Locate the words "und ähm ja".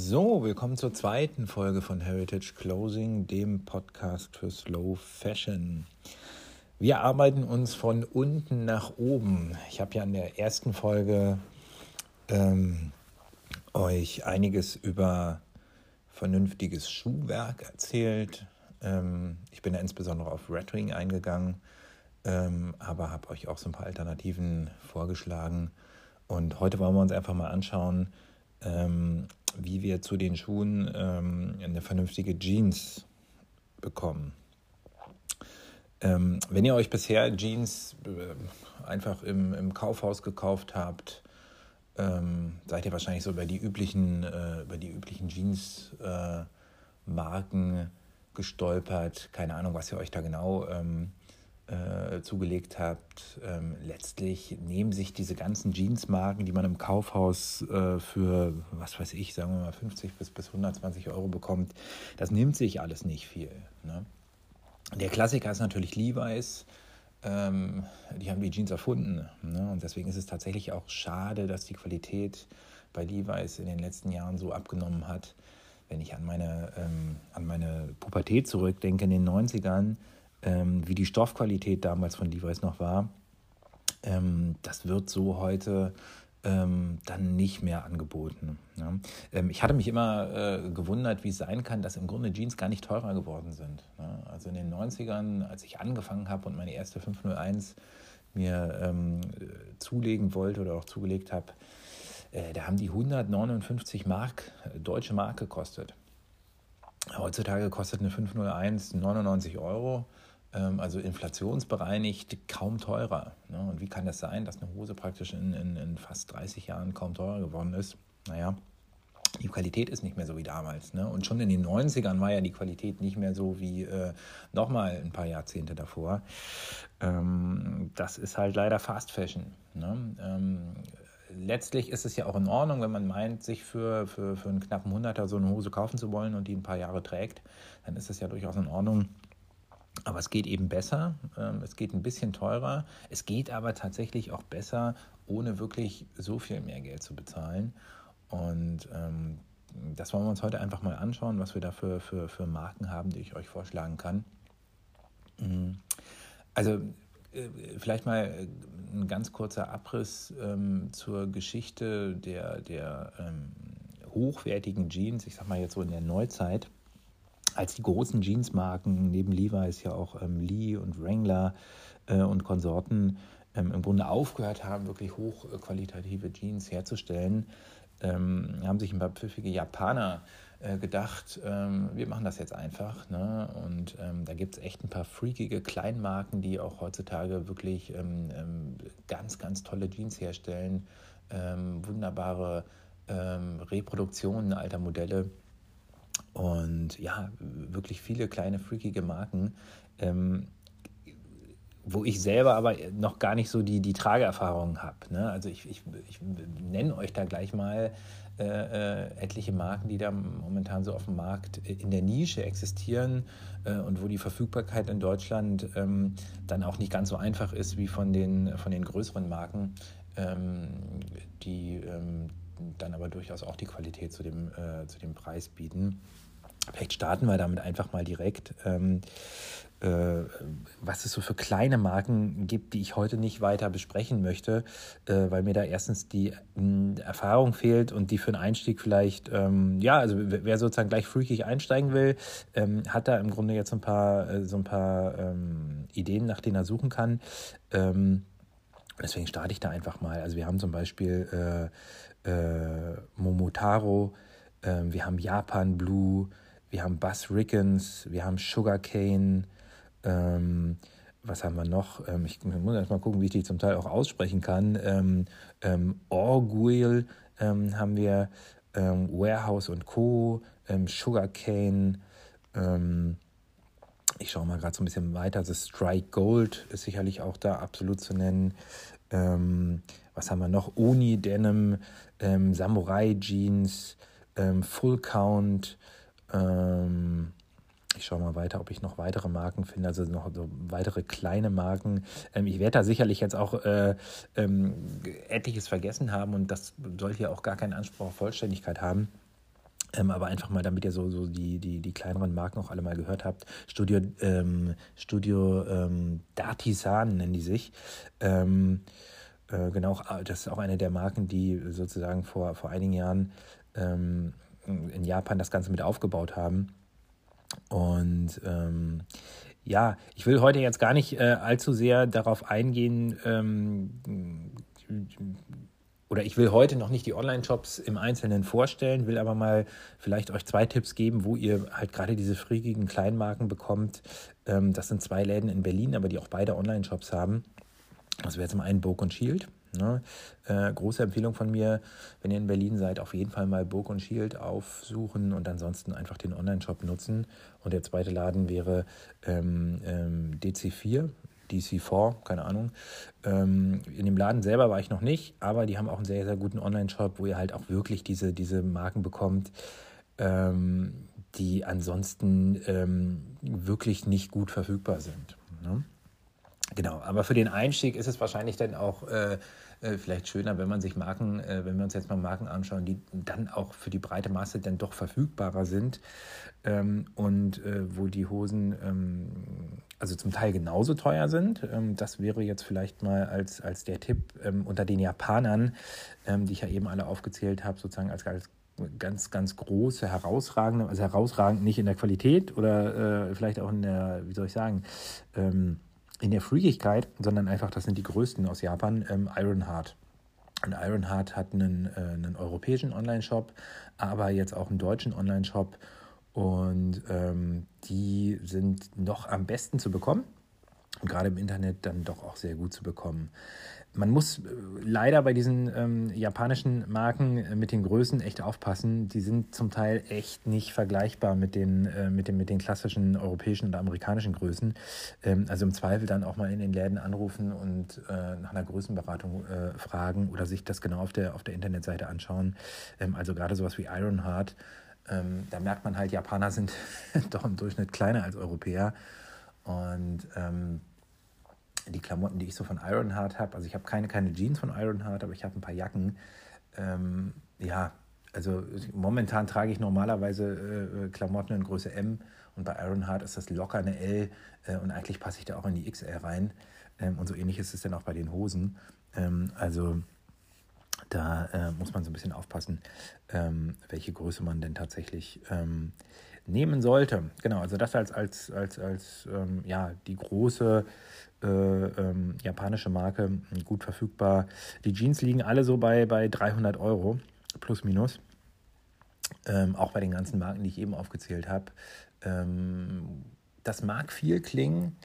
317.68-319.96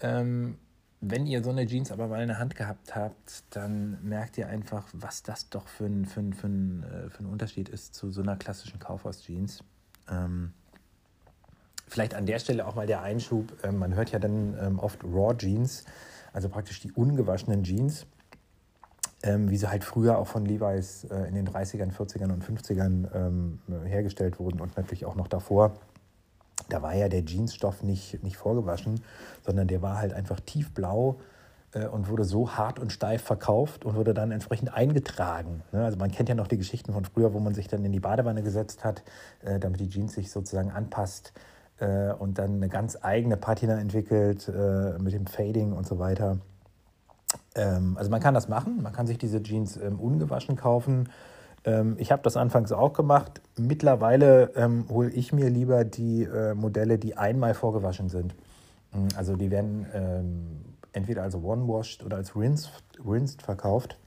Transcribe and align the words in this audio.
Ähm, 0.00 0.58
wenn 1.00 1.26
ihr 1.26 1.42
so 1.42 1.50
eine 1.50 1.66
Jeans 1.66 1.92
aber 1.92 2.08
mal 2.08 2.22
in 2.22 2.28
der 2.28 2.38
Hand 2.38 2.56
gehabt 2.56 2.94
habt, 2.94 3.44
dann 3.50 3.98
merkt 4.02 4.38
ihr 4.38 4.48
einfach, 4.48 4.88
was 4.92 5.22
das 5.22 5.48
doch 5.50 5.68
für 5.68 5.86
ein, 5.86 6.06
für 6.06 6.20
ein, 6.20 6.32
für 6.32 6.46
ein, 6.46 6.82
äh, 6.84 7.10
für 7.10 7.20
ein 7.20 7.26
Unterschied 7.26 7.68
ist 7.68 7.94
zu 7.94 8.10
so 8.10 8.22
einer 8.22 8.36
klassischen 8.36 8.78
Kaufhaus-Jeans. 8.78 9.62
Ähm, 10.08 10.52
Vielleicht 11.86 12.14
an 12.14 12.26
der 12.26 12.38
Stelle 12.38 12.66
auch 12.66 12.74
mal 12.74 12.86
der 12.86 13.02
Einschub. 13.02 13.52
Ähm, 13.62 13.78
man 13.78 13.94
hört 13.94 14.10
ja 14.10 14.18
dann 14.18 14.56
ähm, 14.60 14.78
oft 14.78 15.02
Raw 15.04 15.34
Jeans, 15.36 15.84
also 16.32 16.48
praktisch 16.48 16.80
die 16.80 16.92
ungewaschenen 16.92 17.62
Jeans, 17.62 18.06
ähm, 19.22 19.50
wie 19.50 19.56
sie 19.56 19.70
halt 19.70 19.84
früher 19.84 20.18
auch 20.18 20.26
von 20.26 20.44
Levi's 20.44 21.04
äh, 21.04 21.28
in 21.28 21.34
den 21.34 21.48
30ern, 21.48 21.92
40ern 21.92 22.32
und 22.32 22.44
50ern 22.44 23.86
hergestellt 23.86 24.38
wurden 24.38 24.60
und 24.60 24.76
natürlich 24.76 25.06
auch 25.06 25.14
noch 25.14 25.28
davor. 25.28 25.74
Da 26.68 26.82
war 26.82 26.94
ja 26.94 27.08
der 27.08 27.24
Jeansstoff 27.24 27.82
nicht, 27.82 28.22
nicht 28.24 28.36
vorgewaschen, 28.36 29.00
sondern 29.44 29.68
der 29.68 29.82
war 29.82 29.98
halt 29.98 30.12
einfach 30.12 30.40
tiefblau 30.40 31.20
äh, 31.72 31.86
und 31.86 32.08
wurde 32.08 32.24
so 32.24 32.52
hart 32.52 32.78
und 32.78 32.92
steif 32.92 33.22
verkauft 33.22 33.84
und 33.84 33.94
wurde 33.94 34.14
dann 34.14 34.32
entsprechend 34.32 34.72
eingetragen. 34.74 35.62
Ne? 35.72 35.84
Also 35.84 35.98
man 35.98 36.10
kennt 36.10 36.28
ja 36.28 36.34
noch 36.34 36.48
die 36.48 36.56
Geschichten 36.56 36.92
von 36.92 37.04
früher, 37.04 37.34
wo 37.34 37.40
man 37.40 37.54
sich 37.54 37.68
dann 37.68 37.84
in 37.84 37.92
die 37.92 38.00
Badewanne 38.00 38.42
gesetzt 38.42 38.84
hat, 38.84 39.02
äh, 39.44 39.58
damit 39.58 39.80
die 39.80 39.88
Jeans 39.88 40.14
sich 40.14 40.30
sozusagen 40.30 40.70
anpasst 40.70 41.32
äh, 41.78 42.12
und 42.12 42.38
dann 42.38 42.56
eine 42.56 42.68
ganz 42.68 42.98
eigene 43.00 43.36
Patina 43.36 43.78
entwickelt 43.78 44.48
äh, 44.48 44.98
mit 44.98 45.12
dem 45.12 45.26
Fading 45.26 45.72
und 45.72 45.86
so 45.86 45.98
weiter. 45.98 46.38
Ähm, 47.54 47.96
also 47.96 48.10
man 48.10 48.20
kann 48.20 48.34
das 48.34 48.48
machen, 48.48 48.82
man 48.82 48.92
kann 48.92 49.06
sich 49.06 49.18
diese 49.18 49.42
Jeans 49.42 49.76
ähm, 49.76 49.98
ungewaschen 49.98 50.56
kaufen. 50.56 51.08
Ähm, 51.64 51.96
ich 51.98 52.12
habe 52.12 52.22
das 52.22 52.36
anfangs 52.36 52.72
auch 52.72 52.92
gemacht. 52.92 53.40
Mittlerweile 53.58 54.52
ähm, 54.54 54.86
hole 54.88 55.10
ich 55.10 55.32
mir 55.32 55.50
lieber 55.50 55.84
die 55.84 56.22
äh, 56.22 56.54
Modelle, 56.54 56.98
die 56.98 57.16
einmal 57.16 57.54
vorgewaschen 57.54 58.08
sind. 58.08 58.34
Mm, 58.92 59.08
also 59.16 59.36
die 59.36 59.50
werden 59.50 59.86
ähm, 59.92 60.64
entweder 60.92 61.22
als 61.22 61.34
One-Washed 61.34 62.04
oder 62.04 62.16
als 62.16 62.36
rinsed, 62.36 62.70
rinsed 63.04 63.42
verkauft. 63.42 63.98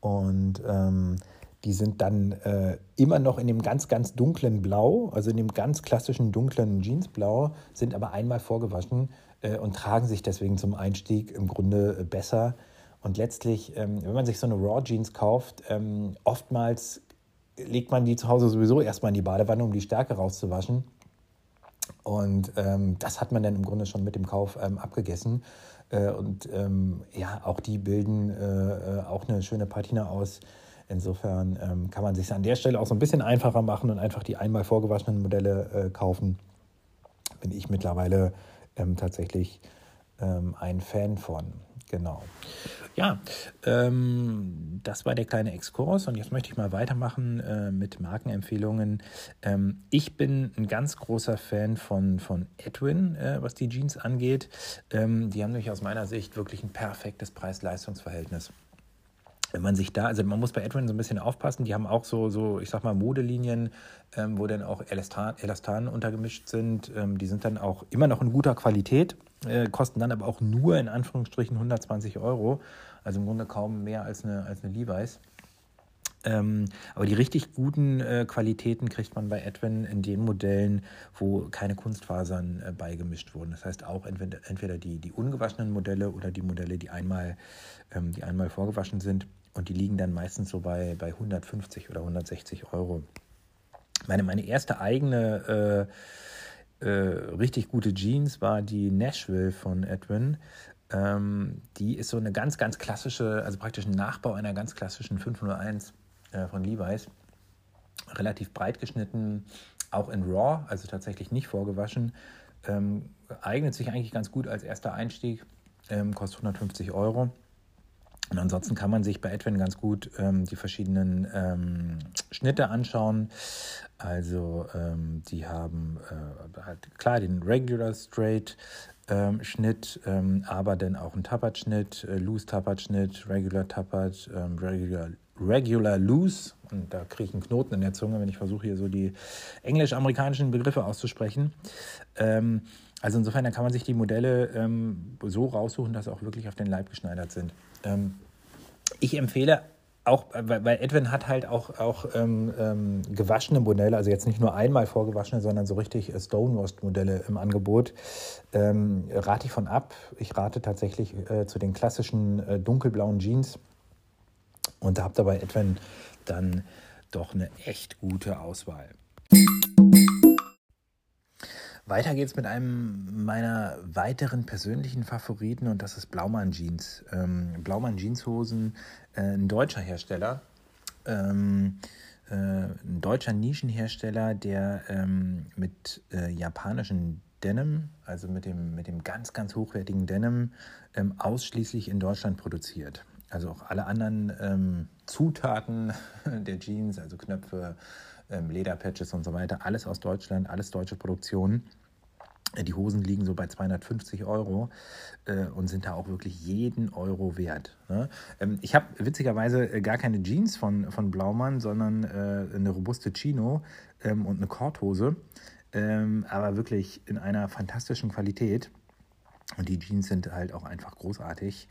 Und 0.00 0.62
ähm, 0.66 1.16
die 1.64 1.72
sind 1.72 2.00
dann 2.00 2.32
äh, 2.32 2.78
immer 2.96 3.18
noch 3.18 3.38
in 3.38 3.46
dem 3.46 3.62
ganz, 3.62 3.88
ganz 3.88 4.14
dunklen 4.14 4.62
Blau, 4.62 5.10
also 5.10 5.30
in 5.30 5.36
dem 5.36 5.48
ganz 5.48 5.82
klassischen 5.82 6.32
dunklen 6.32 6.80
Jeansblau, 6.82 7.54
sind 7.72 7.94
aber 7.94 8.12
einmal 8.12 8.40
vorgewaschen 8.40 9.10
äh, 9.42 9.56
und 9.58 9.76
tragen 9.76 10.06
sich 10.06 10.22
deswegen 10.22 10.58
zum 10.58 10.74
Einstieg 10.74 11.30
im 11.30 11.46
Grunde 11.46 11.98
äh, 12.00 12.04
besser. 12.04 12.54
Und 13.00 13.16
letztlich, 13.16 13.76
ähm, 13.76 14.02
wenn 14.02 14.12
man 14.12 14.26
sich 14.26 14.38
so 14.38 14.46
eine 14.46 14.54
Raw 14.54 14.82
Jeans 14.82 15.12
kauft, 15.12 15.62
ähm, 15.68 16.16
oftmals 16.24 17.02
legt 17.56 17.90
man 17.90 18.04
die 18.04 18.16
zu 18.16 18.28
Hause 18.28 18.48
sowieso 18.48 18.80
erstmal 18.80 19.10
in 19.10 19.14
die 19.14 19.22
Badewanne, 19.22 19.62
um 19.62 19.72
die 19.72 19.80
Stärke 19.80 20.14
rauszuwaschen. 20.14 20.84
Und 22.02 22.52
ähm, 22.56 22.98
das 22.98 23.20
hat 23.20 23.32
man 23.32 23.42
dann 23.42 23.54
im 23.54 23.64
Grunde 23.64 23.86
schon 23.86 24.04
mit 24.04 24.14
dem 24.14 24.26
Kauf 24.26 24.58
ähm, 24.60 24.78
abgegessen. 24.78 25.42
Äh, 25.90 26.10
und 26.10 26.48
ähm, 26.52 27.02
ja, 27.12 27.40
auch 27.44 27.60
die 27.60 27.78
bilden 27.78 28.30
äh, 28.30 28.98
äh, 28.98 29.04
auch 29.04 29.28
eine 29.28 29.42
schöne 29.42 29.66
Patina 29.66 30.08
aus 30.08 30.40
Insofern 30.88 31.58
ähm, 31.62 31.90
kann 31.90 32.02
man 32.02 32.14
sich 32.14 32.32
an 32.32 32.42
der 32.42 32.56
Stelle 32.56 32.78
auch 32.78 32.86
so 32.86 32.94
ein 32.94 32.98
bisschen 32.98 33.22
einfacher 33.22 33.62
machen 33.62 33.90
und 33.90 33.98
einfach 33.98 34.22
die 34.22 34.36
einmal 34.36 34.64
vorgewaschenen 34.64 35.22
Modelle 35.22 35.70
äh, 35.72 35.90
kaufen. 35.90 36.38
Bin 37.40 37.52
ich 37.52 37.68
mittlerweile 37.68 38.32
ähm, 38.76 38.96
tatsächlich 38.96 39.60
ähm, 40.20 40.54
ein 40.58 40.80
Fan 40.80 41.16
von. 41.16 41.52
Genau. 41.90 42.22
Ja, 42.94 43.20
ähm, 43.66 44.80
das 44.82 45.04
war 45.04 45.14
der 45.14 45.26
kleine 45.26 45.52
Exkurs 45.52 46.08
und 46.08 46.16
jetzt 46.16 46.32
möchte 46.32 46.50
ich 46.50 46.56
mal 46.56 46.72
weitermachen 46.72 47.40
äh, 47.40 47.70
mit 47.70 48.00
Markenempfehlungen. 48.00 49.02
Ähm, 49.42 49.82
ich 49.90 50.16
bin 50.16 50.52
ein 50.56 50.68
ganz 50.68 50.96
großer 50.96 51.36
Fan 51.36 51.76
von, 51.76 52.18
von 52.18 52.46
Edwin, 52.56 53.14
äh, 53.16 53.42
was 53.42 53.54
die 53.54 53.68
Jeans 53.68 53.98
angeht. 53.98 54.48
Ähm, 54.90 55.28
die 55.28 55.42
haben 55.42 55.52
nämlich 55.52 55.70
aus 55.70 55.82
meiner 55.82 56.06
Sicht 56.06 56.36
wirklich 56.36 56.62
ein 56.62 56.70
perfektes 56.70 57.30
Preis-Leistungs-Verhältnis 57.30 58.52
wenn 59.52 59.62
man 59.62 59.76
sich 59.76 59.92
da, 59.92 60.06
also 60.06 60.24
man 60.24 60.40
muss 60.40 60.52
bei 60.52 60.62
Edwin 60.62 60.88
so 60.88 60.94
ein 60.94 60.96
bisschen 60.96 61.18
aufpassen, 61.18 61.64
die 61.64 61.74
haben 61.74 61.86
auch 61.86 62.04
so, 62.04 62.30
so 62.30 62.60
ich 62.60 62.70
sag 62.70 62.84
mal, 62.84 62.94
Modelinien, 62.94 63.70
ähm, 64.16 64.38
wo 64.38 64.46
dann 64.46 64.62
auch 64.62 64.82
Elastan, 64.88 65.34
Elastanen 65.40 65.88
untergemischt 65.88 66.48
sind. 66.48 66.90
Ähm, 66.96 67.18
die 67.18 67.26
sind 67.26 67.44
dann 67.44 67.58
auch 67.58 67.84
immer 67.90 68.06
noch 68.06 68.22
in 68.22 68.32
guter 68.32 68.54
Qualität, 68.54 69.16
äh, 69.46 69.68
kosten 69.68 70.00
dann 70.00 70.10
aber 70.10 70.26
auch 70.26 70.40
nur 70.40 70.78
in 70.78 70.88
Anführungsstrichen 70.88 71.56
120 71.56 72.18
Euro. 72.18 72.60
Also 73.04 73.20
im 73.20 73.26
Grunde 73.26 73.46
kaum 73.46 73.84
mehr 73.84 74.04
als 74.04 74.24
eine, 74.24 74.44
als 74.44 74.64
eine 74.64 74.72
Levi's. 74.72 75.20
Ähm, 76.24 76.66
aber 76.94 77.06
die 77.06 77.14
richtig 77.14 77.52
guten 77.52 78.00
äh, 78.00 78.24
Qualitäten 78.28 78.88
kriegt 78.88 79.16
man 79.16 79.28
bei 79.28 79.40
Edwin 79.40 79.84
in 79.84 80.02
den 80.02 80.24
Modellen, 80.24 80.82
wo 81.18 81.48
keine 81.50 81.74
Kunstfasern 81.74 82.62
äh, 82.64 82.72
beigemischt 82.72 83.34
wurden. 83.34 83.50
Das 83.50 83.64
heißt 83.64 83.84
auch 83.84 84.06
entweder, 84.06 84.38
entweder 84.44 84.78
die, 84.78 84.98
die 84.98 85.12
ungewaschenen 85.12 85.72
Modelle 85.72 86.10
oder 86.10 86.30
die 86.30 86.42
Modelle, 86.42 86.78
die 86.78 86.90
einmal, 86.90 87.36
ähm, 87.90 88.12
die 88.12 88.22
einmal 88.22 88.50
vorgewaschen 88.50 89.00
sind. 89.00 89.26
Und 89.54 89.68
die 89.68 89.74
liegen 89.74 89.98
dann 89.98 90.12
meistens 90.12 90.50
so 90.50 90.60
bei, 90.60 90.94
bei 90.98 91.08
150 91.08 91.90
oder 91.90 92.00
160 92.00 92.72
Euro. 92.72 93.02
Meine, 94.06 94.22
meine 94.22 94.44
erste 94.44 94.80
eigene 94.80 95.88
äh, 96.80 96.84
äh, 96.84 96.88
richtig 96.88 97.68
gute 97.68 97.94
Jeans 97.94 98.40
war 98.40 98.62
die 98.62 98.90
Nashville 98.90 99.52
von 99.52 99.84
Edwin. 99.84 100.38
Ähm, 100.90 101.62
die 101.76 101.96
ist 101.96 102.08
so 102.08 102.16
eine 102.16 102.32
ganz, 102.32 102.58
ganz 102.58 102.78
klassische, 102.78 103.42
also 103.44 103.58
praktisch 103.58 103.86
ein 103.86 103.92
Nachbau 103.92 104.32
einer 104.32 104.52
ganz 104.52 104.74
klassischen 104.74 105.18
501 105.18 105.92
äh, 106.32 106.46
von 106.48 106.64
Levi's. 106.64 107.06
Relativ 108.14 108.52
breit 108.52 108.80
geschnitten, 108.80 109.44
auch 109.90 110.08
in 110.08 110.22
RAW, 110.24 110.64
also 110.68 110.88
tatsächlich 110.88 111.30
nicht 111.30 111.46
vorgewaschen. 111.46 112.12
Ähm, 112.66 113.10
eignet 113.40 113.74
sich 113.74 113.88
eigentlich 113.90 114.10
ganz 114.10 114.30
gut 114.30 114.48
als 114.48 114.62
erster 114.62 114.92
Einstieg, 114.92 115.44
ähm, 115.88 116.14
kostet 116.14 116.40
150 116.40 116.92
Euro. 116.92 117.30
Und 118.32 118.38
ansonsten 118.38 118.74
kann 118.74 118.90
man 118.90 119.04
sich 119.04 119.20
bei 119.20 119.30
Edwin 119.30 119.58
ganz 119.58 119.76
gut 119.76 120.10
ähm, 120.16 120.46
die 120.46 120.56
verschiedenen 120.56 121.28
ähm, 121.34 121.98
Schnitte 122.30 122.70
anschauen. 122.70 123.28
Also 123.98 124.64
ähm, 124.72 125.22
die 125.28 125.46
haben 125.46 125.98
äh, 126.10 126.62
halt 126.62 126.98
klar 126.98 127.20
den 127.20 127.42
Regular 127.42 127.92
Straight 127.92 128.56
ähm, 129.08 129.44
Schnitt, 129.44 130.00
ähm, 130.06 130.44
aber 130.46 130.76
dann 130.76 130.96
auch 130.96 131.12
einen 131.12 131.24
Tappert-Schnitt, 131.24 132.04
äh, 132.04 132.16
Loose 132.16 132.46
Tappert-Schnitt, 132.46 133.28
Regular 133.28 133.68
Tappert, 133.68 134.30
ähm, 134.34 134.56
Regular, 134.58 135.10
Regular 135.38 135.98
Loose. 135.98 136.54
Und 136.70 136.94
da 136.94 137.04
kriege 137.04 137.24
ich 137.24 137.34
einen 137.34 137.42
Knoten 137.42 137.74
in 137.74 137.80
der 137.82 137.92
Zunge, 137.92 138.18
wenn 138.18 138.30
ich 138.30 138.38
versuche 138.38 138.66
hier 138.66 138.78
so 138.78 138.88
die 138.88 139.12
englisch-amerikanischen 139.62 140.50
Begriffe 140.52 140.86
auszusprechen. 140.86 141.52
also 142.14 143.18
insofern, 143.18 143.44
da 143.44 143.50
kann 143.50 143.64
man 143.64 143.72
sich 143.74 143.82
die 143.82 143.92
Modelle 143.92 144.68
so 145.22 145.46
raussuchen, 145.46 145.92
dass 145.92 146.06
sie 146.06 146.12
auch 146.12 146.22
wirklich 146.22 146.48
auf 146.48 146.54
den 146.54 146.66
Leib 146.66 146.88
geschneidert 146.88 147.30
sind. 147.30 147.52
Ähm, 147.84 148.14
ich 149.00 149.16
empfehle 149.16 149.62
auch, 150.04 150.26
weil, 150.32 150.78
Edwin 150.80 151.12
hat 151.12 151.28
halt 151.28 151.46
auch, 151.46 151.78
auch 151.78 152.06
ähm, 152.14 152.52
ähm, 152.58 153.02
gewaschene 153.14 153.60
Modelle, 153.60 153.96
also 153.96 154.10
jetzt 154.10 154.26
nicht 154.26 154.40
nur 154.40 154.54
einmal 154.54 154.86
vorgewaschene, 154.86 155.40
sondern 155.40 155.64
so 155.64 155.74
richtig 155.74 156.12
Stonewashed-Modelle 156.16 157.24
im 157.28 157.38
Angebot. 157.38 157.94
Ähm, 158.52 159.04
rate 159.12 159.46
ich 159.46 159.52
von 159.52 159.68
ab. 159.68 159.94
Ich 160.18 160.36
rate 160.36 160.60
tatsächlich 160.60 161.14
äh, 161.30 161.46
zu 161.46 161.60
den 161.60 161.72
klassischen 161.72 162.40
äh, 162.48 162.58
dunkelblauen 162.58 163.20
Jeans. 163.20 163.60
Und 164.80 164.98
da 164.98 165.04
habt 165.04 165.20
ihr 165.20 165.24
bei 165.24 165.36
Edwin 165.36 165.78
dann 166.24 166.64
doch 167.12 167.34
eine 167.34 167.48
echt 167.64 168.00
gute 168.00 168.40
Auswahl. 168.40 168.88
Weiter 171.86 172.14
geht's 172.14 172.36
mit 172.36 172.46
einem 172.46 173.24
meiner 173.24 173.76
weiteren 173.82 174.46
persönlichen 174.46 175.02
Favoriten 175.02 175.66
und 175.66 175.82
das 175.82 175.96
ist 175.96 176.06
Blaumann 176.06 176.52
Jeans. 176.52 177.04
Ähm, 177.12 177.62
Blaumann 177.64 177.96
Jeanshosen, 177.96 178.76
äh, 179.14 179.34
ein 179.34 179.48
deutscher 179.48 179.80
Hersteller, 179.80 180.42
ähm, 181.06 181.80
äh, 182.30 182.34
ein 182.34 183.00
deutscher 183.00 183.32
Nischenhersteller, 183.32 184.34
der 184.34 184.82
ähm, 184.88 185.46
mit 185.56 186.02
äh, 186.12 186.30
japanischen 186.30 187.20
Denim, 187.42 187.88
also 188.06 188.28
mit 188.28 188.44
dem, 188.44 188.76
mit 188.76 188.86
dem 188.86 189.02
ganz, 189.02 189.32
ganz 189.32 189.56
hochwertigen 189.56 190.06
Denim, 190.06 190.52
ähm, 190.94 191.14
ausschließlich 191.18 191.88
in 191.88 191.98
Deutschland 191.98 192.36
produziert. 192.36 193.04
Also 193.28 193.50
auch 193.50 193.62
alle 193.62 193.86
anderen 193.86 194.32
ähm, 194.40 194.88
Zutaten 195.06 195.92
der 196.26 196.60
Jeans, 196.60 196.98
also 197.00 197.16
Knöpfe, 197.16 197.76
ähm, 198.32 198.50
Lederpatches 198.50 199.14
und 199.14 199.24
so 199.24 199.32
weiter, 199.32 199.64
alles 199.64 199.86
aus 199.86 200.00
Deutschland, 200.00 200.48
alles 200.48 200.70
deutsche 200.70 200.96
Produktion. 200.96 201.62
Äh, 202.54 202.64
die 202.64 202.74
Hosen 202.74 203.02
liegen 203.02 203.24
so 203.24 203.34
bei 203.34 203.46
250 203.46 204.24
Euro 204.24 204.70
äh, 205.24 205.46
und 205.46 205.68
sind 205.68 205.86
da 205.86 205.94
auch 205.94 206.08
wirklich 206.08 206.40
jeden 206.44 206.92
Euro 206.92 207.36
wert. 207.36 207.76
Ne? 207.88 208.08
Ähm, 208.40 208.58
ich 208.62 208.74
habe 208.74 208.86
witzigerweise 208.98 209.72
äh, 209.72 209.80
gar 209.80 209.98
keine 209.98 210.22
Jeans 210.22 210.56
von, 210.56 210.90
von 210.90 211.10
Blaumann, 211.10 211.60
sondern 211.60 212.04
äh, 212.04 212.54
eine 212.54 212.70
robuste 212.70 213.12
Chino 213.12 213.62
ähm, 214.02 214.26
und 214.26 214.36
eine 214.38 214.46
Korthose, 214.46 215.16
ähm, 215.72 216.26
aber 216.28 216.56
wirklich 216.56 217.06
in 217.06 217.18
einer 217.18 217.48
fantastischen 217.48 218.10
Qualität. 218.10 218.70
Und 219.58 219.68
die 219.68 219.78
Jeans 219.78 220.08
sind 220.08 220.32
halt 220.32 220.52
auch 220.52 220.64
einfach 220.64 220.96
großartig. 220.96 221.68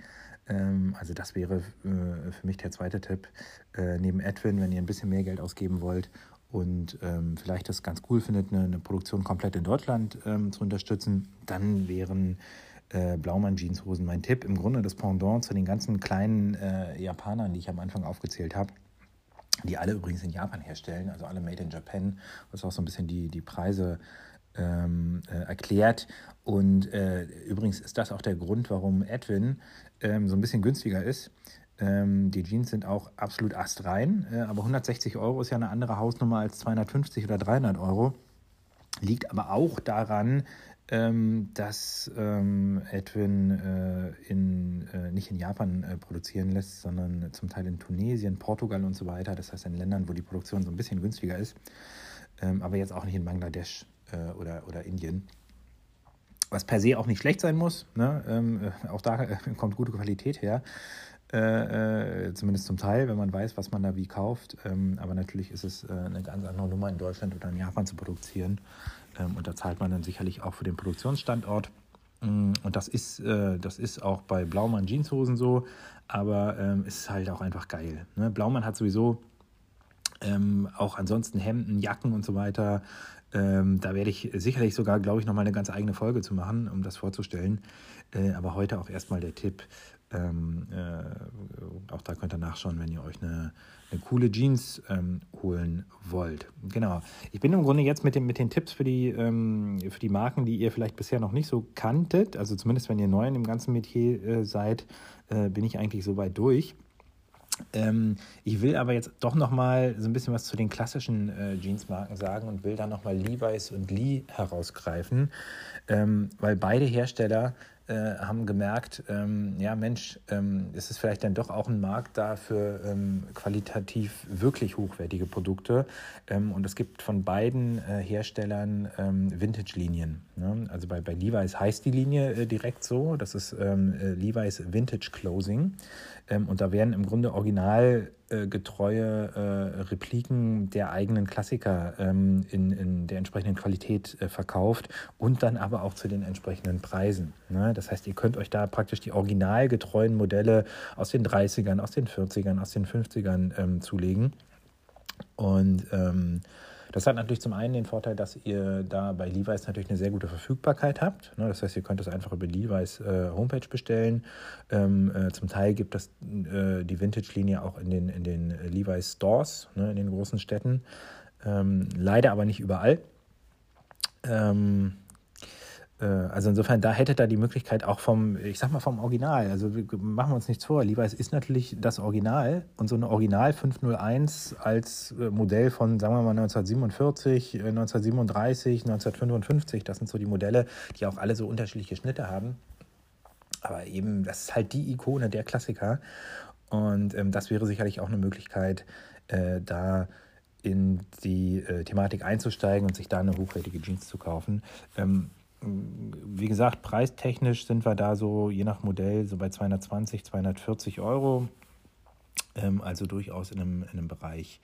Ähm, 0.47 0.95
also 0.99 1.13
das 1.13 1.35
wäre 1.35 1.57
äh, 1.83 2.31
für 2.31 2.45
mich 2.45 2.57
der 2.57 2.71
zweite 2.71 3.01
Tipp. 3.01 3.27
Neben 3.77 4.19
Edwin, 4.19 4.59
wenn 4.59 4.73
ihr 4.73 4.81
ein 4.81 4.85
bisschen 4.85 5.07
mehr 5.07 5.23
Geld 5.23 5.39
ausgeben 5.39 5.79
wollt 5.79 6.09
und 6.51 6.98
ähm, 7.01 7.38
vielleicht 7.38 7.70
das 7.70 7.84
ganz 7.84 8.01
cool 8.10 8.22
findet, 8.22 8.51
eine, 8.51 8.65
eine 8.65 8.79
Produktion 8.79 9.24
komplett 9.24 9.55
in 9.55 9.63
Deutschland 9.63 10.17
ähm, 10.25 10.51
zu 10.51 10.62
unterstützen, 10.62 11.27
dann 11.46 11.88
wären 11.88 12.38
äh, 12.89 13.17
Blaumann 13.17 13.55
Jeanshosen 13.55 14.05
mein 14.05 14.22
Tipp. 14.22 14.43
Im 14.43 14.58
Grunde 14.58 14.81
das 14.81 14.96
Pendant 14.96 15.46
zu 15.46 15.53
den 15.53 15.65
ganzen 15.65 16.00
kleinen 16.00 16.55
äh, 16.55 17.01
Japanern, 17.01 17.53
die 17.53 17.60
ich 17.60 17.70
am 17.70 17.79
Anfang 17.79 18.03
aufgezählt 18.03 18.55
habe, 18.55 18.74
die 19.63 19.77
alle 19.77 19.93
übrigens 19.93 20.24
in 20.24 20.31
Japan 20.31 20.62
herstellen, 20.62 21.10
also 21.10 21.25
alle 21.25 21.39
made 21.39 21.63
in 21.63 21.70
Japan, 21.70 22.20
was 22.51 22.63
auch 22.63 22.72
so 22.72 22.81
ein 22.81 22.86
bisschen 22.86 23.08
die, 23.08 23.29
die 23.29 23.41
Preise 23.41 24.00
ähm, 24.55 25.22
äh, 25.29 25.43
erklärt. 25.43 26.08
Und 26.43 26.91
äh, 26.93 27.24
übrigens 27.24 27.79
ist 27.79 27.98
das 27.98 28.12
auch 28.12 28.22
der 28.22 28.36
Grund, 28.36 28.70
warum 28.70 29.03
Edwin 29.03 29.62
ähm, 30.01 30.27
so 30.27 30.36
ein 30.36 30.41
bisschen 30.41 30.62
günstiger 30.62 31.03
ist. 31.03 31.31
Ähm, 31.81 32.29
die 32.29 32.43
Jeans 32.43 32.69
sind 32.69 32.85
auch 32.85 33.11
absolut 33.17 33.55
astrein, 33.55 34.27
äh, 34.31 34.41
aber 34.41 34.61
160 34.61 35.17
Euro 35.17 35.41
ist 35.41 35.50
ja 35.50 35.57
eine 35.57 35.69
andere 35.69 35.97
Hausnummer 35.97 36.39
als 36.39 36.59
250 36.59 37.25
oder 37.25 37.38
300 37.39 37.77
Euro. 37.77 38.13
Liegt 39.01 39.31
aber 39.31 39.51
auch 39.51 39.79
daran, 39.79 40.43
ähm, 40.89 41.50
dass 41.55 42.11
ähm, 42.15 42.83
Edwin 42.91 43.51
äh, 43.51 44.09
in, 44.31 44.88
äh, 44.93 45.11
nicht 45.11 45.31
in 45.31 45.38
Japan 45.38 45.83
äh, 45.83 45.97
produzieren 45.97 46.51
lässt, 46.51 46.81
sondern 46.81 47.33
zum 47.33 47.50
Teil 47.50 47.65
in 47.65 47.79
Tunesien, 47.79 48.38
Portugal 48.38 48.83
und 48.83 48.93
so 48.93 49.07
weiter. 49.07 49.33
Das 49.33 49.51
heißt 49.51 49.65
in 49.65 49.75
Ländern, 49.75 50.07
wo 50.07 50.13
die 50.13 50.21
Produktion 50.21 50.61
so 50.61 50.69
ein 50.69 50.75
bisschen 50.75 51.01
günstiger 51.01 51.38
ist, 51.38 51.55
ähm, 52.41 52.61
aber 52.61 52.77
jetzt 52.77 52.93
auch 52.93 53.05
nicht 53.05 53.15
in 53.15 53.25
Bangladesch 53.25 53.88
äh, 54.11 54.31
oder, 54.33 54.67
oder 54.67 54.83
Indien 54.83 55.25
was 56.51 56.65
per 56.65 56.79
se 56.79 57.00
auch 57.00 57.08
nicht 57.08 57.20
schlecht 57.20 57.41
sein 57.41 57.55
muss. 57.55 57.88
Ne? 57.96 58.24
Ähm, 58.27 58.62
äh, 58.63 58.89
auch 58.89 59.01
da 59.01 59.24
äh, 59.24 59.38
kommt 59.58 59.75
gute 59.75 59.91
Qualität 59.91 60.41
her. 60.41 60.62
Äh, 61.34 62.27
äh, 62.27 62.34
zumindest 62.34 62.65
zum 62.65 62.75
Teil, 62.75 63.08
wenn 63.08 63.15
man 63.15 63.31
weiß, 63.31 63.55
was 63.55 63.72
man 63.72 63.81
da 63.81 63.96
wie 63.96 64.05
kauft. 64.05 64.58
Ähm, 64.65 65.00
aber 65.01 65.15
natürlich 65.15 65.50
ist 65.50 65.63
es 65.63 65.86
äh, 65.86 65.91
eine 65.91 66.22
ganz 66.22 66.46
andere 66.46 66.67
Nummer 66.67 66.89
in 66.89 66.98
Deutschland 66.98 67.34
oder 67.34 67.50
in 67.50 67.58
Japan 67.58 67.86
zu 67.86 67.96
produzieren. 67.96 68.60
Ähm, 69.17 69.38
und 69.38 69.48
da 69.48 69.55
zahlt 69.55 69.79
man 69.79 69.91
dann 69.91 70.03
sicherlich 70.03 70.43
auch 70.43 70.53
für 70.53 70.65
den 70.65 70.75
Produktionsstandort. 70.75 71.72
Mm, 72.20 72.51
und 72.63 72.75
das 72.75 72.89
ist, 72.89 73.22
äh, 73.22 73.58
das 73.58 73.79
ist 73.79 74.03
auch 74.03 74.22
bei 74.24 74.43
Blaumann 74.43 74.88
Jeanshosen 74.88 75.38
so, 75.38 75.65
aber 76.10 76.60
ähm, 76.60 76.86
ist 76.86 77.10
halt 77.10 77.29
auch 77.29 77.39
einfach 77.39 77.70
geil. 77.70 78.05
Ne? 78.17 78.29
Blaumann 78.29 78.65
hat 78.65 78.75
sowieso 78.75 79.17
ähm, 80.20 80.70
auch 80.77 80.98
ansonsten 80.98 81.39
Hemden, 81.39 81.79
Jacken 81.79 82.12
und 82.12 82.25
so 82.25 82.36
weiter. 82.36 82.81
Ähm, 83.33 83.79
da 83.79 83.95
werde 83.95 84.09
ich 84.09 84.29
sicherlich 84.33 84.75
sogar, 84.75 85.00
glaube 85.00 85.21
ich, 85.21 85.25
nochmal 85.25 85.45
eine 85.45 85.53
ganz 85.53 85.69
eigene 85.69 85.93
Folge 85.93 86.21
zu 86.21 86.33
machen, 86.33 86.67
um 86.67 86.83
das 86.83 86.97
vorzustellen. 86.97 87.61
Äh, 88.13 88.31
aber 88.31 88.55
heute 88.55 88.79
auch 88.79 88.89
erstmal 88.89 89.21
der 89.21 89.35
Tipp, 89.35 89.63
ähm, 90.13 90.67
äh, 90.71 91.93
auch 91.93 92.01
da 92.01 92.15
könnt 92.15 92.33
ihr 92.33 92.38
nachschauen, 92.38 92.79
wenn 92.79 92.91
ihr 92.91 93.03
euch 93.03 93.21
eine, 93.21 93.53
eine 93.91 94.01
coole 94.01 94.29
Jeans 94.29 94.81
ähm, 94.89 95.21
holen 95.41 95.85
wollt. 96.03 96.47
Genau. 96.69 97.01
Ich 97.31 97.39
bin 97.39 97.53
im 97.53 97.63
Grunde 97.63 97.83
jetzt 97.83 98.03
mit, 98.03 98.15
dem, 98.15 98.25
mit 98.25 98.38
den 98.38 98.50
Tipps 98.50 98.73
für 98.73 98.83
die, 98.83 99.09
ähm, 99.09 99.79
für 99.89 100.00
die 100.00 100.09
Marken, 100.09 100.45
die 100.45 100.57
ihr 100.57 100.71
vielleicht 100.71 100.97
bisher 100.97 101.19
noch 101.19 101.31
nicht 101.31 101.47
so 101.47 101.65
kanntet, 101.75 102.35
also 102.35 102.55
zumindest 102.55 102.89
wenn 102.89 103.00
ihr 103.00 103.07
neu 103.07 103.27
in 103.27 103.33
dem 103.33 103.45
ganzen 103.45 103.71
Metier 103.71 104.23
äh, 104.23 104.45
seid, 104.45 104.85
äh, 105.29 105.50
bin 105.50 105.63
ich 105.63 105.79
eigentlich 105.79 106.03
so 106.03 106.17
weit 106.17 106.38
durch. 106.38 106.75
Ähm, 107.73 108.17
ich 108.43 108.61
will 108.61 108.75
aber 108.75 108.93
jetzt 108.93 109.11
doch 109.19 109.35
noch 109.35 109.51
mal 109.51 109.95
so 109.97 110.07
ein 110.07 110.13
bisschen 110.13 110.33
was 110.33 110.45
zu 110.45 110.55
den 110.55 110.69
klassischen 110.69 111.29
äh, 111.29 111.53
Jeansmarken 111.55 112.15
sagen 112.15 112.47
und 112.47 112.63
will 112.63 112.75
da 112.75 112.87
noch 112.87 113.03
mal 113.03 113.15
Levi's 113.15 113.71
und 113.71 113.91
Lee 113.91 114.23
herausgreifen, 114.27 115.31
ähm, 115.87 116.29
weil 116.39 116.55
beide 116.55 116.85
Hersteller 116.85 117.53
äh, 117.91 118.17
haben 118.19 118.45
gemerkt, 118.45 119.03
ähm, 119.09 119.55
ja 119.59 119.75
Mensch, 119.75 120.17
ähm, 120.29 120.67
ist 120.73 120.91
es 120.91 120.97
vielleicht 120.97 121.25
dann 121.25 121.33
doch 121.33 121.49
auch 121.49 121.67
ein 121.67 121.81
Markt 121.81 122.17
da 122.17 122.37
für 122.37 122.79
ähm, 122.85 123.23
qualitativ 123.33 124.25
wirklich 124.29 124.77
hochwertige 124.77 125.25
Produkte. 125.25 125.85
Ähm, 126.27 126.53
und 126.53 126.65
es 126.65 126.75
gibt 126.75 127.01
von 127.01 127.23
beiden 127.25 127.79
äh, 127.79 128.01
Herstellern 128.01 128.87
Vintage-Linien. 128.97 130.21
Ne? 130.37 130.67
Also 130.69 130.87
bei, 130.87 131.01
bei 131.01 131.13
Levi's 131.13 131.59
heißt 131.59 131.83
die 131.83 131.91
Linie 131.91 132.33
äh, 132.33 132.45
direkt 132.45 132.83
so, 132.83 133.17
das 133.17 133.35
ist 133.35 133.51
äh, 133.51 133.75
Levi's 133.75 134.63
Vintage 134.71 135.09
Closing. 135.11 135.73
Und 136.47 136.61
da 136.61 136.71
werden 136.71 136.93
im 136.93 137.05
Grunde 137.05 137.33
original 137.33 138.11
äh, 138.31 138.47
äh, 138.47 139.81
Repliken 139.81 140.69
der 140.69 140.91
eigenen 140.91 141.27
Klassiker 141.27 141.93
ähm, 142.00 142.45
in, 142.50 142.71
in 142.71 143.07
der 143.07 143.17
entsprechenden 143.17 143.55
Qualität 143.55 144.17
äh, 144.21 144.29
verkauft 144.29 144.88
und 145.17 145.43
dann 145.43 145.57
aber 145.57 145.83
auch 145.83 145.93
zu 145.93 146.07
den 146.07 146.23
entsprechenden 146.23 146.79
Preisen. 146.79 147.33
Ne? 147.50 147.73
Das 147.73 147.91
heißt, 147.91 148.07
ihr 148.07 148.13
könnt 148.13 148.38
euch 148.38 148.50
da 148.50 148.67
praktisch 148.67 149.01
die 149.01 149.11
originalgetreuen 149.11 150.15
Modelle 150.15 150.65
aus 150.95 151.09
den 151.09 151.25
30ern, 151.25 151.79
aus 151.79 151.91
den 151.91 152.07
40ern, 152.07 152.61
aus 152.61 152.71
den 152.71 152.85
50ern 152.85 153.51
ähm, 153.57 153.81
zulegen. 153.81 154.33
Und 155.35 155.85
ähm, 155.91 156.41
das 156.91 157.07
hat 157.07 157.15
natürlich 157.15 157.41
zum 157.41 157.53
einen 157.53 157.74
den 157.74 157.86
Vorteil, 157.86 158.15
dass 158.15 158.39
ihr 158.43 158.83
da 158.83 159.13
bei 159.13 159.27
Levi's 159.27 159.67
natürlich 159.67 159.89
eine 159.89 159.98
sehr 159.98 160.12
gute 160.12 160.27
Verfügbarkeit 160.27 161.01
habt. 161.01 161.38
Ne? 161.38 161.48
Das 161.48 161.63
heißt, 161.63 161.75
ihr 161.75 161.81
könnt 161.81 162.01
es 162.01 162.07
einfach 162.07 162.31
über 162.31 162.45
Levi's 162.45 163.00
äh, 163.00 163.29
Homepage 163.29 163.67
bestellen. 163.69 164.25
Ähm, 164.69 165.12
äh, 165.15 165.31
zum 165.31 165.48
Teil 165.48 165.74
gibt 165.74 165.95
es 165.95 166.07
äh, 166.21 166.83
die 166.83 167.00
Vintage-Linie 167.00 167.62
auch 167.62 167.77
in 167.79 167.89
den, 167.89 168.10
in 168.10 168.24
den 168.24 168.50
Levi's 168.69 169.13
Stores, 169.13 169.69
ne, 169.75 169.89
in 169.89 169.95
den 169.95 170.10
großen 170.10 170.39
Städten. 170.39 170.81
Ähm, 171.45 171.88
leider 171.95 172.31
aber 172.31 172.45
nicht 172.45 172.60
überall. 172.60 173.00
Ähm, 174.24 174.93
äh, 175.10 175.10
also 176.05 176.50
insofern, 176.50 176.81
da 176.81 176.91
hätte 176.91 177.13
da 177.13 177.27
die 177.27 177.38
Möglichkeit 177.38 177.84
auch 177.84 178.00
vom, 178.00 178.36
ich 178.38 178.58
sag 178.58 178.72
mal 178.72 178.79
vom 178.79 179.00
Original, 179.00 179.51
also 179.51 179.70
machen 179.70 180.31
wir 180.31 180.36
uns 180.36 180.48
nichts 180.48 180.65
vor, 180.65 180.84
Levi's 180.84 181.13
ist 181.13 181.31
natürlich 181.31 181.77
das 181.79 182.00
Original 182.00 182.65
und 182.77 182.88
so 182.88 182.96
eine 182.96 183.08
Original 183.10 183.53
501 183.53 184.55
als 184.60 185.13
äh, 185.20 185.29
Modell 185.29 185.70
von, 185.70 186.00
sagen 186.00 186.15
wir 186.15 186.24
mal, 186.24 186.31
1947, 186.31 187.53
1937, 187.55 188.81
1955, 188.84 189.84
das 189.84 189.98
sind 189.98 190.08
so 190.08 190.17
die 190.17 190.25
Modelle, 190.25 190.65
die 191.00 191.05
auch 191.05 191.17
alle 191.17 191.36
so 191.36 191.48
unterschiedliche 191.48 191.96
Schnitte 191.96 192.29
haben. 192.29 192.58
Aber 193.62 193.86
eben, 193.86 194.24
das 194.24 194.43
ist 194.43 194.55
halt 194.55 194.74
die 194.74 194.91
Ikone 194.91 195.29
der 195.29 195.43
Klassiker 195.43 196.00
und 196.70 197.13
ähm, 197.13 197.31
das 197.31 197.51
wäre 197.51 197.67
sicherlich 197.67 198.00
auch 198.00 198.08
eine 198.08 198.17
Möglichkeit, 198.17 198.86
äh, 199.27 199.62
da 199.62 200.08
in 200.63 201.01
die 201.24 201.60
äh, 201.60 201.84
Thematik 201.84 202.24
einzusteigen 202.24 202.88
und 202.88 202.96
sich 202.96 203.08
da 203.08 203.20
eine 203.20 203.34
hochwertige 203.38 203.81
Jeans 203.81 204.08
zu 204.08 204.17
kaufen. 204.17 204.63
Ähm, 204.98 205.29
wie 205.63 206.47
gesagt, 206.47 206.81
preistechnisch 206.81 207.65
sind 207.65 207.85
wir 207.85 207.95
da 207.95 208.15
so 208.15 208.49
je 208.49 208.63
nach 208.63 208.83
Modell 208.83 209.27
so 209.27 209.37
bei 209.37 209.49
220, 209.49 210.25
240 210.25 210.99
Euro. 210.99 211.47
Ähm, 212.55 212.81
also 212.81 213.05
durchaus 213.05 213.51
in 213.51 213.59
einem, 213.61 213.83
in 213.83 213.89
einem 213.89 214.07
Bereich, 214.07 214.59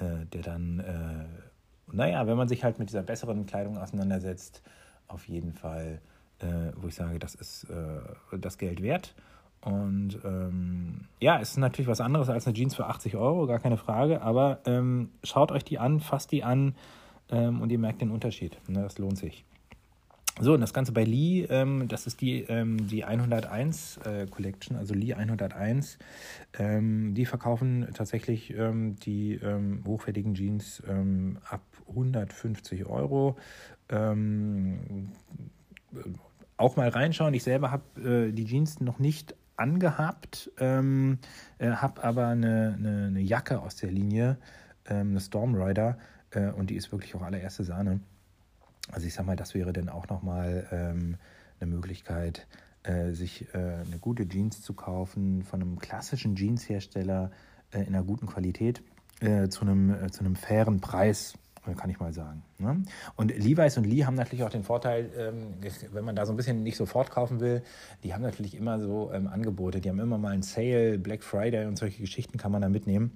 äh, 0.00 0.26
der 0.32 0.42
dann, 0.42 0.80
äh, 0.80 1.94
naja, 1.94 2.26
wenn 2.26 2.36
man 2.36 2.48
sich 2.48 2.64
halt 2.64 2.78
mit 2.78 2.88
dieser 2.88 3.02
besseren 3.02 3.46
Kleidung 3.46 3.76
auseinandersetzt, 3.76 4.62
auf 5.08 5.28
jeden 5.28 5.52
Fall, 5.52 6.00
äh, 6.38 6.72
wo 6.76 6.88
ich 6.88 6.94
sage, 6.94 7.18
das 7.18 7.34
ist 7.34 7.64
äh, 7.64 8.38
das 8.38 8.56
Geld 8.56 8.82
wert. 8.82 9.14
Und 9.60 10.18
ähm, 10.24 11.06
ja, 11.20 11.38
es 11.38 11.50
ist 11.50 11.56
natürlich 11.58 11.88
was 11.88 12.00
anderes 12.00 12.30
als 12.30 12.46
eine 12.46 12.54
Jeans 12.54 12.74
für 12.74 12.86
80 12.86 13.16
Euro, 13.16 13.46
gar 13.46 13.58
keine 13.58 13.76
Frage, 13.76 14.22
aber 14.22 14.60
ähm, 14.64 15.10
schaut 15.22 15.52
euch 15.52 15.64
die 15.64 15.78
an, 15.78 16.00
fasst 16.00 16.32
die 16.32 16.44
an 16.44 16.74
ähm, 17.30 17.60
und 17.60 17.70
ihr 17.70 17.78
merkt 17.78 18.00
den 18.00 18.10
Unterschied. 18.10 18.58
Ne, 18.68 18.82
das 18.82 18.96
lohnt 18.96 19.18
sich. 19.18 19.44
So, 20.38 20.54
und 20.54 20.60
das 20.60 20.72
Ganze 20.72 20.92
bei 20.92 21.04
Lee, 21.04 21.44
ähm, 21.50 21.88
das 21.88 22.06
ist 22.06 22.20
die, 22.20 22.42
ähm, 22.42 22.86
die 22.88 23.04
101 23.04 23.98
äh, 24.04 24.26
Collection, 24.26 24.76
also 24.76 24.94
Lee 24.94 25.12
101. 25.12 25.98
Ähm, 26.58 27.14
die 27.14 27.26
verkaufen 27.26 27.88
tatsächlich 27.94 28.54
ähm, 28.56 28.96
die 28.96 29.34
ähm, 29.34 29.82
hochwertigen 29.86 30.34
Jeans 30.34 30.82
ähm, 30.88 31.38
ab 31.44 31.62
150 31.88 32.86
Euro. 32.86 33.36
auch 36.56 36.76
mal 36.76 36.88
reinschauen. 36.88 37.34
Ich 37.34 37.42
selber 37.42 37.70
habe 37.72 38.28
äh, 38.28 38.32
die 38.32 38.46
Jeans 38.46 38.80
noch 38.80 38.98
nicht 38.98 39.34
angehabt, 39.56 40.50
äh, 40.58 40.80
habe 41.60 42.04
aber 42.04 42.28
eine, 42.28 42.76
eine, 42.78 43.06
eine, 43.08 43.20
Jacke 43.20 43.60
aus 43.60 43.76
der 43.76 43.90
Linie, 43.90 44.38
eine 44.84 45.20
Stormrider, 45.20 45.98
äh, 46.30 46.50
und 46.50 46.70
die 46.70 46.76
ist 46.76 46.92
wirklich 46.92 47.14
auch 47.14 47.22
allererste 47.22 47.64
Sahne. 47.64 48.00
Also 48.92 49.06
ich 49.06 49.14
sag 49.14 49.26
mal, 49.26 49.36
das 49.36 49.54
wäre 49.54 49.72
dann 49.72 49.88
auch 49.88 50.08
nochmal 50.08 50.66
ähm, 50.72 51.16
eine 51.60 51.70
Möglichkeit, 51.70 52.46
äh, 52.82 53.12
sich 53.12 53.46
äh, 53.54 53.58
eine 53.58 53.98
gute 54.00 54.28
Jeans 54.28 54.62
zu 54.62 54.74
kaufen 54.74 55.42
von 55.42 55.60
einem 55.60 55.78
klassischen 55.78 56.36
Jeanshersteller 56.36 57.30
äh, 57.72 57.80
in 57.80 57.88
einer 57.88 58.02
guten 58.02 58.26
Qualität 58.26 58.82
äh, 59.20 59.48
zu, 59.48 59.62
einem, 59.62 59.90
äh, 59.90 60.10
zu 60.10 60.20
einem 60.20 60.34
fairen 60.34 60.80
Preis, 60.80 61.34
äh, 61.66 61.74
kann 61.74 61.90
ich 61.90 62.00
mal 62.00 62.12
sagen. 62.12 62.42
Ne? 62.58 62.82
Und 63.16 63.36
Levi's 63.36 63.76
und 63.76 63.84
Lee 63.84 64.04
haben 64.04 64.14
natürlich 64.14 64.44
auch 64.44 64.50
den 64.50 64.64
Vorteil, 64.64 65.10
ähm, 65.16 65.54
wenn 65.92 66.04
man 66.04 66.16
da 66.16 66.24
so 66.24 66.32
ein 66.32 66.36
bisschen 66.36 66.62
nicht 66.62 66.76
sofort 66.76 67.10
kaufen 67.10 67.40
will, 67.40 67.62
die 68.02 68.14
haben 68.14 68.22
natürlich 68.22 68.54
immer 68.54 68.80
so 68.80 69.12
ähm, 69.12 69.26
Angebote, 69.26 69.80
die 69.80 69.90
haben 69.90 70.00
immer 70.00 70.18
mal 70.18 70.32
einen 70.32 70.42
Sale, 70.42 70.98
Black 70.98 71.22
Friday 71.22 71.66
und 71.66 71.76
solche 71.76 72.00
Geschichten 72.00 72.38
kann 72.38 72.50
man 72.52 72.62
da 72.62 72.68
mitnehmen. 72.68 73.12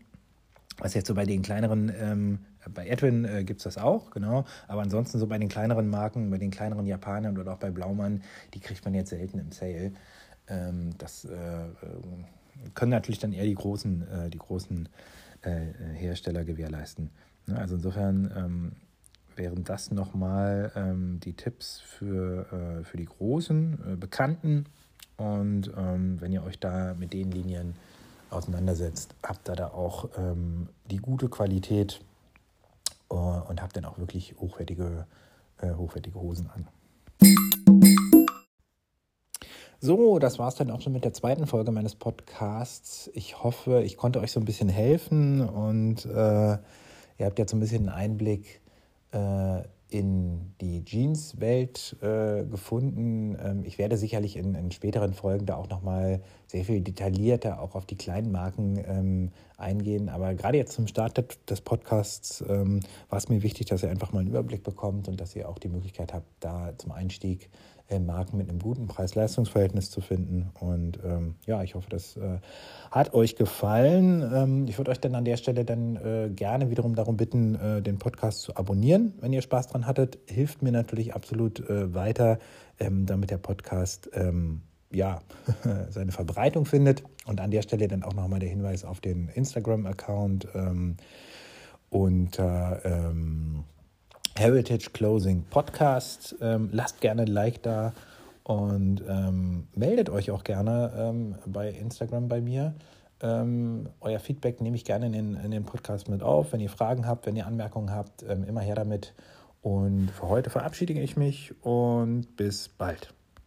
Was 0.78 0.92
jetzt 0.94 1.06
so 1.06 1.14
bei 1.14 1.24
den 1.24 1.42
kleineren, 1.42 1.92
ähm, 1.96 2.38
bei 2.72 2.86
Edwin 2.86 3.24
äh, 3.24 3.44
gibt 3.44 3.60
es 3.60 3.64
das 3.64 3.78
auch, 3.78 4.10
genau. 4.10 4.44
Aber 4.68 4.82
ansonsten 4.82 5.18
so 5.18 5.26
bei 5.26 5.38
den 5.38 5.48
kleineren 5.48 5.88
Marken, 5.88 6.30
bei 6.30 6.38
den 6.38 6.50
kleineren 6.50 6.86
Japanern 6.86 7.38
oder 7.38 7.52
auch 7.52 7.58
bei 7.58 7.70
Blaumann, 7.70 8.22
die 8.54 8.60
kriegt 8.60 8.84
man 8.84 8.94
jetzt 8.94 9.10
selten 9.10 9.38
im 9.38 9.52
Sale. 9.52 9.92
Ähm, 10.48 10.90
das 10.98 11.24
äh, 11.24 11.34
äh 11.34 11.70
können 12.74 12.92
natürlich 12.92 13.18
dann 13.18 13.32
eher 13.32 13.44
die 13.44 13.54
großen, 13.54 14.08
äh, 14.08 14.30
die 14.30 14.38
großen 14.38 14.88
äh, 15.42 15.66
Hersteller 15.94 16.44
gewährleisten. 16.44 17.10
Ne? 17.46 17.58
Also 17.58 17.74
insofern 17.74 18.32
ähm, 18.36 18.72
wären 19.34 19.64
das 19.64 19.90
nochmal 19.90 20.70
ähm, 20.76 21.18
die 21.20 21.32
Tipps 21.32 21.80
für, 21.80 22.46
äh, 22.52 22.84
für 22.84 22.96
die 22.96 23.06
großen, 23.06 23.98
bekannten. 23.98 24.66
Und 25.16 25.72
ähm, 25.76 26.20
wenn 26.20 26.32
ihr 26.32 26.44
euch 26.44 26.60
da 26.60 26.94
mit 26.94 27.12
den 27.12 27.32
Linien 27.32 27.74
auseinandersetzt, 28.30 29.14
habt 29.22 29.48
ihr 29.48 29.56
da 29.56 29.68
auch 29.68 30.08
ähm, 30.16 30.68
die 30.90 30.98
gute 30.98 31.28
Qualität 31.28 32.00
äh, 32.00 32.13
und 33.18 33.62
habt 33.62 33.76
dann 33.76 33.84
auch 33.84 33.98
wirklich 33.98 34.34
hochwertige, 34.38 35.06
äh, 35.58 35.72
hochwertige 35.74 36.20
Hosen 36.20 36.50
an. 36.50 36.68
So, 39.80 40.18
das 40.18 40.38
war 40.38 40.48
es 40.48 40.54
dann 40.54 40.70
auch 40.70 40.80
schon 40.80 40.94
mit 40.94 41.04
der 41.04 41.12
zweiten 41.12 41.46
Folge 41.46 41.70
meines 41.70 41.94
Podcasts. 41.94 43.10
Ich 43.12 43.42
hoffe, 43.42 43.82
ich 43.82 43.98
konnte 43.98 44.20
euch 44.20 44.32
so 44.32 44.40
ein 44.40 44.46
bisschen 44.46 44.70
helfen 44.70 45.46
und 45.46 46.06
äh, 46.06 46.52
ihr 47.18 47.26
habt 47.26 47.38
jetzt 47.38 47.50
so 47.50 47.56
ein 47.58 47.60
bisschen 47.60 47.90
einen 47.90 48.12
Einblick 48.12 48.62
äh, 49.12 49.62
in 49.94 50.56
die 50.60 50.84
Jeans-Welt 50.84 51.96
äh, 52.02 52.44
gefunden. 52.44 53.38
Ähm, 53.40 53.62
ich 53.64 53.78
werde 53.78 53.96
sicherlich 53.96 54.36
in, 54.36 54.56
in, 54.56 54.72
späteren 54.72 55.14
Folgen 55.14 55.46
da 55.46 55.54
auch 55.54 55.68
nochmal 55.68 56.20
sehr 56.48 56.64
viel 56.64 56.80
detaillierter 56.80 57.60
auch 57.60 57.76
auf 57.76 57.86
die 57.86 57.94
kleinen 57.94 58.32
Marken 58.32 58.82
ähm, 58.88 59.30
eingehen. 59.56 60.08
Aber 60.08 60.34
gerade 60.34 60.58
jetzt 60.58 60.72
zum 60.72 60.88
Start 60.88 61.24
des 61.48 61.60
Podcasts 61.60 62.42
ähm, 62.48 62.80
war 63.08 63.18
es 63.18 63.28
mir 63.28 63.44
wichtig, 63.44 63.66
dass 63.66 63.84
ihr 63.84 63.90
einfach 63.90 64.12
mal 64.12 64.18
einen 64.18 64.30
Überblick 64.30 64.64
bekommt 64.64 65.06
und 65.06 65.20
dass 65.20 65.36
ihr 65.36 65.48
auch 65.48 65.58
die 65.58 65.68
Möglichkeit 65.68 66.12
habt, 66.12 66.26
da 66.40 66.72
zum 66.76 66.90
Einstieg 66.90 67.44
äh, 67.44 67.48
Marken 68.06 68.38
mit 68.38 68.48
einem 68.48 68.58
guten 68.58 68.86
Preis-Leistungs-Verhältnis 68.86 69.90
zu 69.90 70.00
finden. 70.00 70.50
Und 70.58 70.98
ähm, 71.04 71.36
ja, 71.46 71.62
ich 71.62 71.74
hoffe, 71.74 71.88
das 71.90 72.16
äh, 72.16 72.38
hat 72.90 73.14
euch 73.14 73.36
gefallen. 73.36 74.22
Ähm, 74.34 74.66
ich 74.68 74.78
würde 74.78 74.90
euch 74.90 75.00
dann 75.00 75.14
an 75.14 75.24
der 75.24 75.36
Stelle 75.36 75.64
dann 75.64 75.96
äh, 75.96 76.30
gerne 76.30 76.70
wiederum 76.70 76.94
darum 76.94 77.16
bitten, 77.16 77.54
äh, 77.54 77.82
den 77.82 77.98
Podcast 77.98 78.42
zu 78.42 78.56
abonnieren, 78.56 79.14
wenn 79.20 79.32
ihr 79.32 79.42
Spaß 79.42 79.68
dran 79.68 79.86
hattet. 79.86 80.18
Hilft 80.26 80.62
mir 80.62 80.72
natürlich 80.72 81.14
absolut 81.14 81.60
äh, 81.68 81.94
weiter, 81.94 82.38
ähm, 82.80 83.06
damit 83.06 83.30
der 83.30 83.38
Podcast 83.38 84.10
ähm, 84.14 84.62
ja, 84.90 85.20
seine 85.90 86.12
Verbreitung 86.12 86.64
findet. 86.64 87.04
Und 87.26 87.40
an 87.40 87.50
der 87.50 87.62
Stelle 87.62 87.88
dann 87.88 88.02
auch 88.02 88.14
nochmal 88.14 88.40
der 88.40 88.48
Hinweis 88.48 88.84
auf 88.84 89.00
den 89.00 89.28
Instagram-Account 89.28 90.48
ähm, 90.54 90.96
unter 91.90 92.80
ähm, 92.84 93.64
Heritage 94.36 94.90
Closing 94.92 95.44
Podcast. 95.48 96.36
Ähm, 96.40 96.70
lasst 96.72 97.00
gerne 97.00 97.22
ein 97.22 97.28
Like 97.28 97.62
da 97.62 97.92
und 98.42 99.02
ähm, 99.08 99.68
meldet 99.74 100.10
euch 100.10 100.30
auch 100.30 100.44
gerne 100.44 100.92
ähm, 100.96 101.36
bei 101.46 101.70
Instagram 101.70 102.28
bei 102.28 102.40
mir. 102.40 102.74
Ähm, 103.22 103.88
euer 104.00 104.18
Feedback 104.18 104.60
nehme 104.60 104.76
ich 104.76 104.84
gerne 104.84 105.06
in 105.06 105.12
den, 105.12 105.34
in 105.36 105.50
den 105.50 105.64
Podcast 105.64 106.08
mit 106.08 106.22
auf. 106.22 106.52
Wenn 106.52 106.60
ihr 106.60 106.70
Fragen 106.70 107.06
habt, 107.06 107.26
wenn 107.26 107.36
ihr 107.36 107.46
Anmerkungen 107.46 107.90
habt, 107.90 108.22
ähm, 108.22 108.44
immer 108.44 108.60
her 108.60 108.74
damit. 108.74 109.14
Und 109.62 110.10
für 110.10 110.28
heute 110.28 110.50
verabschiede 110.50 110.92
ich 110.92 111.16
mich 111.16 111.54
und 111.64 112.36
bis 112.36 112.68
bald. 112.68 113.14